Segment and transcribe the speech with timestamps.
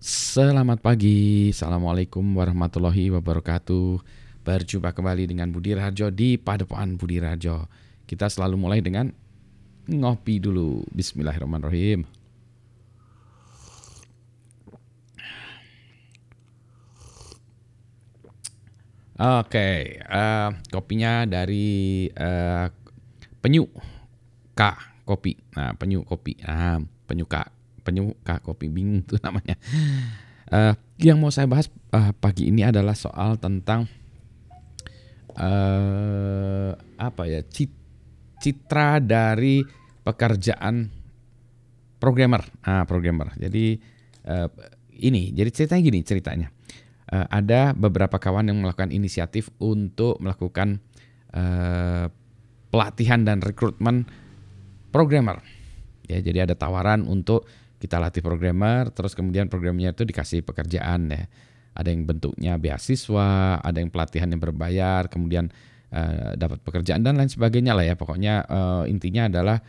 [0.00, 4.00] Selamat pagi, Assalamualaikum warahmatullahi wabarakatuh.
[4.40, 7.68] Berjumpa kembali dengan Budi Rajo di Padepokan Budi Rajo
[8.08, 9.12] Kita selalu mulai dengan
[9.84, 10.88] ngopi dulu.
[10.96, 12.08] Bismillahirrahmanirrahim.
[19.20, 22.72] Oke, okay, uh, eh, kopinya dari uh,
[23.44, 23.68] penyu
[24.56, 24.62] K
[25.04, 25.36] kopi.
[25.60, 26.40] Nah, penyu kopi.
[26.40, 27.59] Nah, penyu K
[27.90, 29.58] penyuka kopi bingung tuh namanya.
[30.50, 33.90] Uh, yang mau saya bahas uh, pagi ini adalah soal tentang
[35.34, 37.42] uh, apa ya
[38.40, 39.62] citra dari
[40.06, 40.90] pekerjaan
[42.00, 42.42] programmer.
[42.64, 43.36] Ah, programmer.
[43.36, 43.76] Jadi
[44.24, 44.48] uh,
[44.96, 46.48] ini, jadi ceritanya gini ceritanya.
[47.10, 50.78] Uh, ada beberapa kawan yang melakukan inisiatif untuk melakukan
[51.34, 52.06] uh,
[52.70, 54.08] pelatihan dan rekrutmen
[54.94, 55.42] programmer.
[56.10, 57.46] Ya, jadi ada tawaran untuk
[57.80, 61.24] kita latih programmer, terus kemudian programnya itu dikasih pekerjaan ya.
[61.72, 65.48] Ada yang bentuknya beasiswa, ada yang pelatihan yang berbayar, kemudian
[65.90, 67.96] uh, dapat pekerjaan dan lain sebagainya lah ya.
[67.96, 69.64] Pokoknya uh, intinya adalah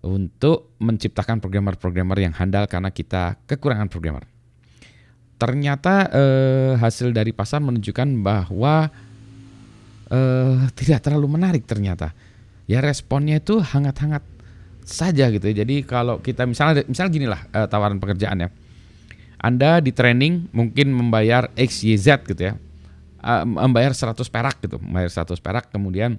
[0.00, 4.24] untuk menciptakan programmer-programmer yang handal karena kita kekurangan programmer.
[5.40, 8.92] Ternyata uh, hasil dari pasar menunjukkan bahwa
[10.12, 12.12] uh, tidak terlalu menarik ternyata.
[12.70, 14.22] Ya responnya itu hangat-hangat
[14.84, 15.64] saja gitu ya.
[15.64, 18.48] Jadi kalau kita misalnya misalnya gini lah uh, tawaran pekerjaan ya.
[19.40, 22.54] Anda di training mungkin membayar X, Y, Z gitu ya.
[23.20, 26.16] Uh, membayar 100 perak gitu, membayar 100 perak kemudian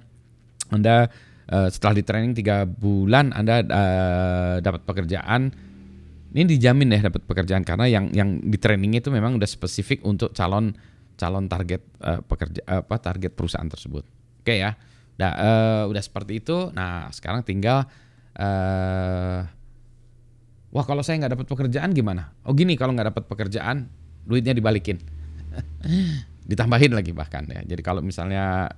[0.70, 1.10] Anda
[1.50, 5.50] uh, setelah di training 3 bulan Anda uh, dapat pekerjaan
[6.32, 10.32] ini dijamin ya dapat pekerjaan karena yang yang di training itu memang udah spesifik untuk
[10.32, 10.72] calon
[11.20, 14.06] calon target uh, pekerja apa target perusahaan tersebut.
[14.40, 14.72] Oke ya.
[15.20, 16.72] Nah, uh, udah seperti itu.
[16.72, 17.84] Nah, sekarang tinggal
[18.38, 19.40] uh,
[20.72, 22.32] wah kalau saya nggak dapat pekerjaan gimana?
[22.46, 23.90] Oh gini kalau nggak dapat pekerjaan
[24.24, 25.02] duitnya dibalikin,
[26.50, 27.60] ditambahin lagi bahkan ya.
[27.66, 28.70] Jadi kalau misalnya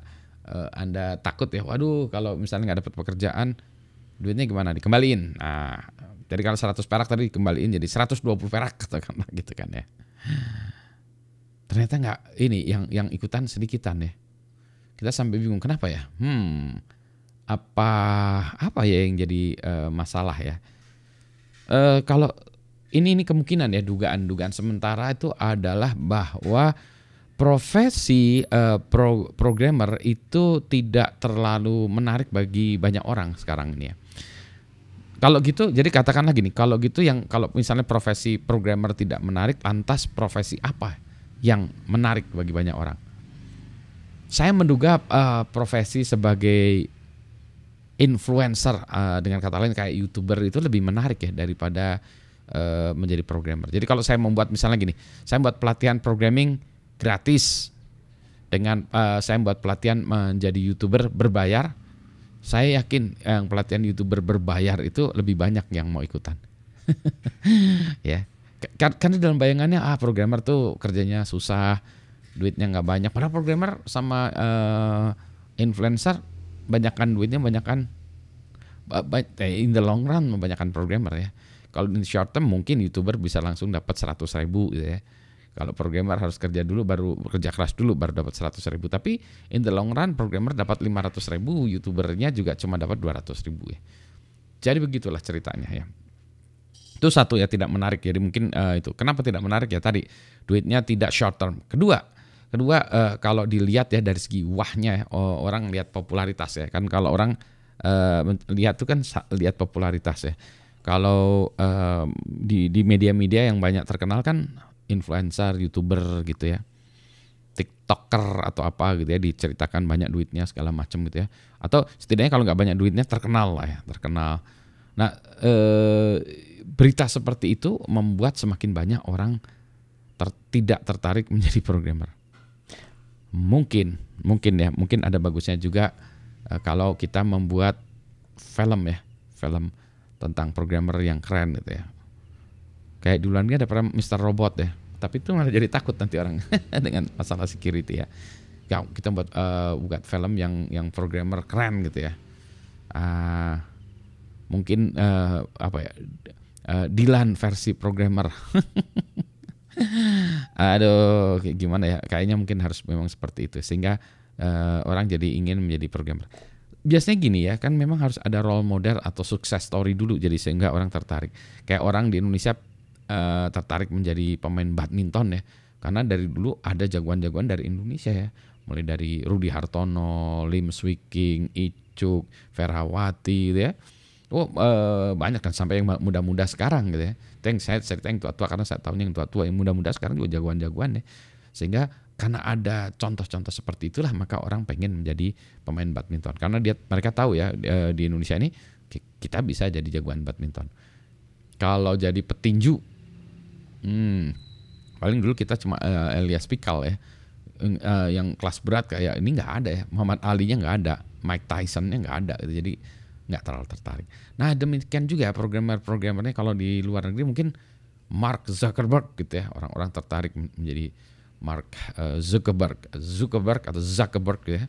[0.48, 3.58] uh, anda takut ya, waduh kalau misalnya nggak dapat pekerjaan
[4.18, 4.72] duitnya gimana?
[4.72, 5.38] Dikembaliin.
[5.38, 5.78] Nah,
[6.24, 9.84] jadi kalau 100 perak tadi dikembaliin jadi 120 perak katakanlah gitu kan ya.
[11.68, 14.12] Ternyata nggak ini yang yang ikutan sedikitan ya.
[14.94, 16.06] Kita sampai bingung kenapa ya?
[16.22, 16.78] Hmm,
[17.44, 17.92] apa
[18.56, 20.56] apa ya yang jadi uh, masalah ya?
[21.68, 22.32] Uh, kalau
[22.94, 26.72] ini ini kemungkinan ya dugaan-dugaan sementara itu adalah bahwa
[27.34, 33.94] profesi uh, pro, programmer itu tidak terlalu menarik bagi banyak orang sekarang ini ya.
[35.18, 40.04] Kalau gitu, jadi katakanlah gini, kalau gitu yang kalau misalnya profesi programmer tidak menarik, lantas
[40.04, 41.00] profesi apa
[41.40, 42.98] yang menarik bagi banyak orang?
[44.28, 46.92] Saya menduga uh, profesi sebagai
[47.94, 52.02] influencer uh, dengan kata lain kayak youtuber itu lebih menarik ya daripada
[52.50, 53.70] uh, menjadi programmer.
[53.70, 56.58] Jadi kalau saya membuat misalnya gini, saya membuat pelatihan programming
[56.98, 57.70] gratis
[58.50, 61.74] dengan uh, saya membuat pelatihan menjadi youtuber berbayar,
[62.42, 66.34] saya yakin yang pelatihan youtuber berbayar itu lebih banyak yang mau ikutan.
[68.06, 68.26] ya,
[68.76, 71.78] karena dalam bayangannya ah programmer tuh kerjanya susah,
[72.34, 73.10] duitnya nggak banyak.
[73.14, 75.08] Padahal programmer sama uh,
[75.58, 76.33] influencer
[76.66, 77.88] banyakkan duitnya banyakkan
[79.40, 81.28] in the long run membanyakkan programmer ya.
[81.74, 85.00] Kalau in short term mungkin youtuber bisa langsung dapat 100 ribu gitu ya.
[85.54, 88.90] Kalau programmer harus kerja dulu baru kerja keras dulu baru dapat 100 ribu.
[88.90, 89.18] Tapi
[89.54, 93.78] in the long run programmer dapat 500 ribu, youtubernya juga cuma dapat 200 ribu ya.
[94.62, 95.84] Jadi begitulah ceritanya ya.
[96.98, 98.02] Itu satu ya tidak menarik.
[98.02, 98.94] Jadi mungkin uh, itu.
[98.94, 100.02] Kenapa tidak menarik ya tadi
[100.46, 101.62] duitnya tidak short term.
[101.66, 102.13] Kedua
[102.54, 107.10] Kedua uh, kalau dilihat ya dari segi wahnya ya, orang lihat popularitas ya kan kalau
[107.10, 107.34] orang
[107.82, 108.22] uh,
[108.54, 109.02] lihat tuh kan
[109.34, 110.38] lihat popularitas ya.
[110.86, 114.54] Kalau uh, di di media-media yang banyak terkenal kan
[114.86, 116.62] influencer, youtuber gitu ya.
[117.58, 121.28] TikToker atau apa gitu ya diceritakan banyak duitnya segala macam gitu ya.
[121.58, 124.38] Atau setidaknya kalau nggak banyak duitnya terkenal lah ya, terkenal.
[124.94, 125.10] Nah,
[125.42, 126.22] eh,
[126.62, 129.42] berita seperti itu membuat semakin banyak orang
[130.14, 132.14] ter, tidak tertarik menjadi programmer
[133.34, 134.70] mungkin mungkin ya.
[134.70, 135.90] Mungkin ada bagusnya juga
[136.46, 137.82] uh, kalau kita membuat
[138.38, 139.02] film ya.
[139.34, 139.74] Film
[140.22, 141.84] tentang programmer yang keren gitu ya.
[143.02, 144.16] Kayak duluan kan ada pernah Mr.
[144.22, 144.70] Robot ya.
[145.02, 146.38] Tapi itu malah jadi takut nanti orang
[146.86, 148.06] dengan masalah security ya.
[148.70, 152.16] Ya kita buat uh, buat film yang yang programmer keren gitu ya.
[152.94, 153.58] Uh,
[154.48, 155.92] mungkin uh, apa ya
[156.70, 158.30] uh, Dylan versi programmer
[160.74, 161.98] Aduh, gimana ya?
[162.04, 163.98] Kayaknya mungkin harus memang seperti itu sehingga
[164.38, 166.26] uh, orang jadi ingin menjadi programmer.
[166.84, 170.70] Biasanya gini ya, kan memang harus ada role model atau sukses story dulu jadi sehingga
[170.70, 171.32] orang tertarik.
[171.64, 172.52] Kayak orang di Indonesia
[173.08, 175.42] uh, tertarik menjadi pemain badminton ya
[175.84, 178.32] karena dari dulu ada jagoan-jagoan dari Indonesia ya
[178.64, 182.24] mulai dari Rudi Hartono, Lim Swiking, Icuk,
[182.56, 183.76] Ferawati gitu ya.
[184.34, 187.14] Oh uh, banyak dan sampai yang muda-muda sekarang gitu ya.
[187.46, 190.98] Yang saya cerita yang tua-tua karena saya tahu yang tua-tua yang muda-muda sekarang juga jagoan-jagoan
[190.98, 191.02] ya.
[191.54, 191.86] Sehingga
[192.18, 195.34] karena ada contoh-contoh seperti itulah maka orang pengen menjadi
[195.66, 197.50] pemain badminton karena dia mereka tahu ya
[197.90, 198.54] di Indonesia ini
[199.18, 200.68] kita bisa jadi jagoan badminton.
[201.54, 202.76] Kalau jadi petinju,
[203.86, 204.24] hmm,
[204.98, 206.94] paling dulu kita cuma uh, Elias Pikal ya,
[207.62, 212.02] uh, yang kelas berat kayak ini nggak ada ya, Muhammad Ali-nya nggak ada, Mike Tyson-nya
[212.04, 212.52] nggak ada, gitu.
[212.60, 212.72] jadi
[213.24, 214.06] nggak terlalu tertarik.
[214.36, 217.48] Nah demikian juga programmer-programmernya kalau di luar negeri mungkin
[218.12, 220.92] Mark Zuckerberg gitu ya, orang-orang tertarik menjadi
[221.40, 224.66] Mark uh, Zuckerberg, Zuckerberg atau Zuckerberg gitu ya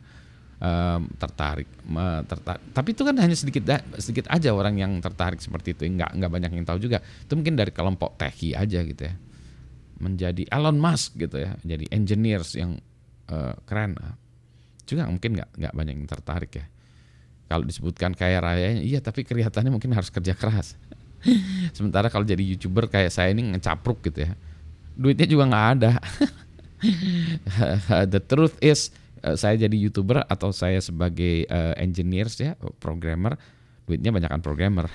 [0.60, 1.68] um, tertarik,
[2.28, 2.62] tertarik.
[2.72, 3.64] Tapi itu kan hanya sedikit
[4.00, 5.82] sedikit aja orang yang tertarik seperti itu.
[5.88, 6.98] Nggak nggak banyak yang tahu juga.
[7.00, 9.14] Itu mungkin dari kelompok techie aja gitu ya.
[9.96, 12.76] Menjadi Elon Musk gitu ya, jadi engineers yang
[13.32, 13.96] uh, keren.
[14.84, 16.66] Juga mungkin nggak nggak banyak yang tertarik ya.
[17.46, 20.74] Kalau disebutkan kaya raya, iya tapi kelihatannya mungkin harus kerja keras.
[21.76, 24.32] Sementara kalau jadi youtuber kayak saya ini ngecapruk gitu ya,
[24.98, 25.92] duitnya juga nggak ada.
[28.12, 28.90] The truth is
[29.26, 33.34] Eh, saya jadi youtuber atau saya sebagai uh, engineers ya programmer
[33.88, 34.86] duitnya banyakkan programmer.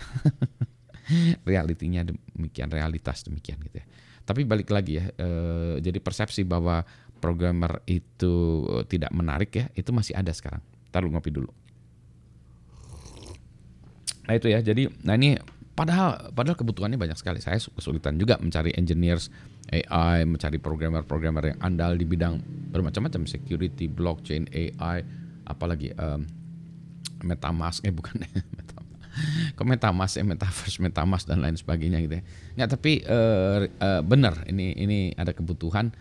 [1.50, 3.86] Realitinya demikian realitas demikian gitu ya.
[4.24, 6.88] Tapi balik lagi ya uh, jadi persepsi bahwa
[7.20, 10.64] programmer itu tidak menarik ya itu masih ada sekarang.
[10.96, 11.52] Taruh ngopi dulu
[14.32, 14.64] nah itu ya.
[14.64, 15.36] Jadi nah ini
[15.76, 17.44] padahal padahal kebutuhannya banyak sekali.
[17.44, 19.28] Saya kesulitan juga mencari engineers
[19.68, 22.40] AI, mencari programmer-programmer yang andal di bidang
[22.72, 23.28] bermacam-macam.
[23.28, 25.04] Security, blockchain, AI,
[25.44, 26.24] apalagi um,
[27.28, 28.24] MetaMask eh bukan
[29.60, 30.24] Kok MetaMask ya?
[30.24, 32.24] Metaverse, MetaMask dan lain sebagainya gitu ya.
[32.56, 34.48] Nggak, tapi uh, uh, benar.
[34.48, 35.92] Ini ini ada kebutuhan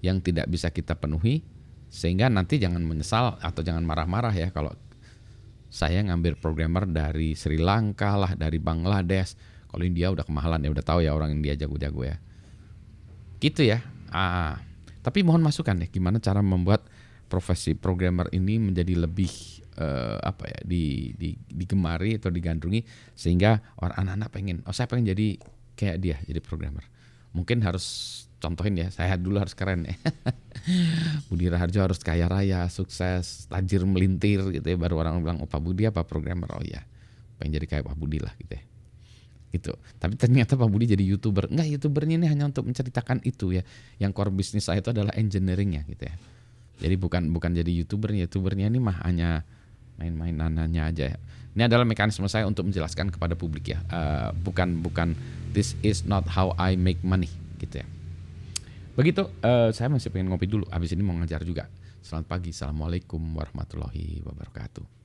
[0.00, 1.44] yang tidak bisa kita penuhi
[1.92, 4.74] sehingga nanti jangan menyesal atau jangan marah-marah ya kalau
[5.74, 9.34] saya ngambil programmer dari Sri Lanka lah, dari Bangladesh.
[9.66, 12.16] Kalau India udah kemahalan ya, udah tahu ya orang India jago-jago ya.
[13.42, 13.82] Gitu ya.
[14.14, 14.62] Ah,
[15.02, 16.86] tapi mohon masukan ya gimana cara membuat
[17.26, 19.28] profesi programmer ini menjadi lebih
[19.76, 22.86] uh, apa ya di, di digemari atau digandrungi
[23.18, 25.42] sehingga orang anak-anak pengen oh saya pengen jadi
[25.74, 26.86] kayak dia jadi programmer.
[27.34, 29.94] Mungkin harus contohin ya, saya dulu harus keren ya.
[31.28, 35.60] Budi Raharjo harus kaya raya, sukses, tajir melintir gitu ya baru orang bilang oh Pak
[35.60, 36.80] Budi apa programmer oh ya
[37.36, 38.64] pengen jadi kayak Pak Budi lah gitu ya
[39.54, 39.72] gitu.
[40.02, 41.46] Tapi ternyata Pak Budi jadi youtuber.
[41.46, 43.62] Enggak, youtubernya ini hanya untuk menceritakan itu ya.
[44.02, 46.14] Yang core bisnis saya itu adalah engineeringnya gitu ya.
[46.82, 49.46] Jadi bukan bukan jadi youtubernya, youtubernya ini mah hanya
[49.98, 51.18] main-mainannya aja ya.
[51.54, 53.78] Ini adalah mekanisme saya untuk menjelaskan kepada publik ya.
[53.86, 55.14] Uh, bukan bukan
[55.54, 57.30] this is not how I make money
[57.62, 57.86] gitu ya.
[58.94, 60.66] Begitu, uh, saya masih pengen ngopi dulu.
[60.70, 61.70] Habis ini mau ngajar juga.
[62.02, 65.03] Selamat pagi, assalamualaikum warahmatullahi wabarakatuh.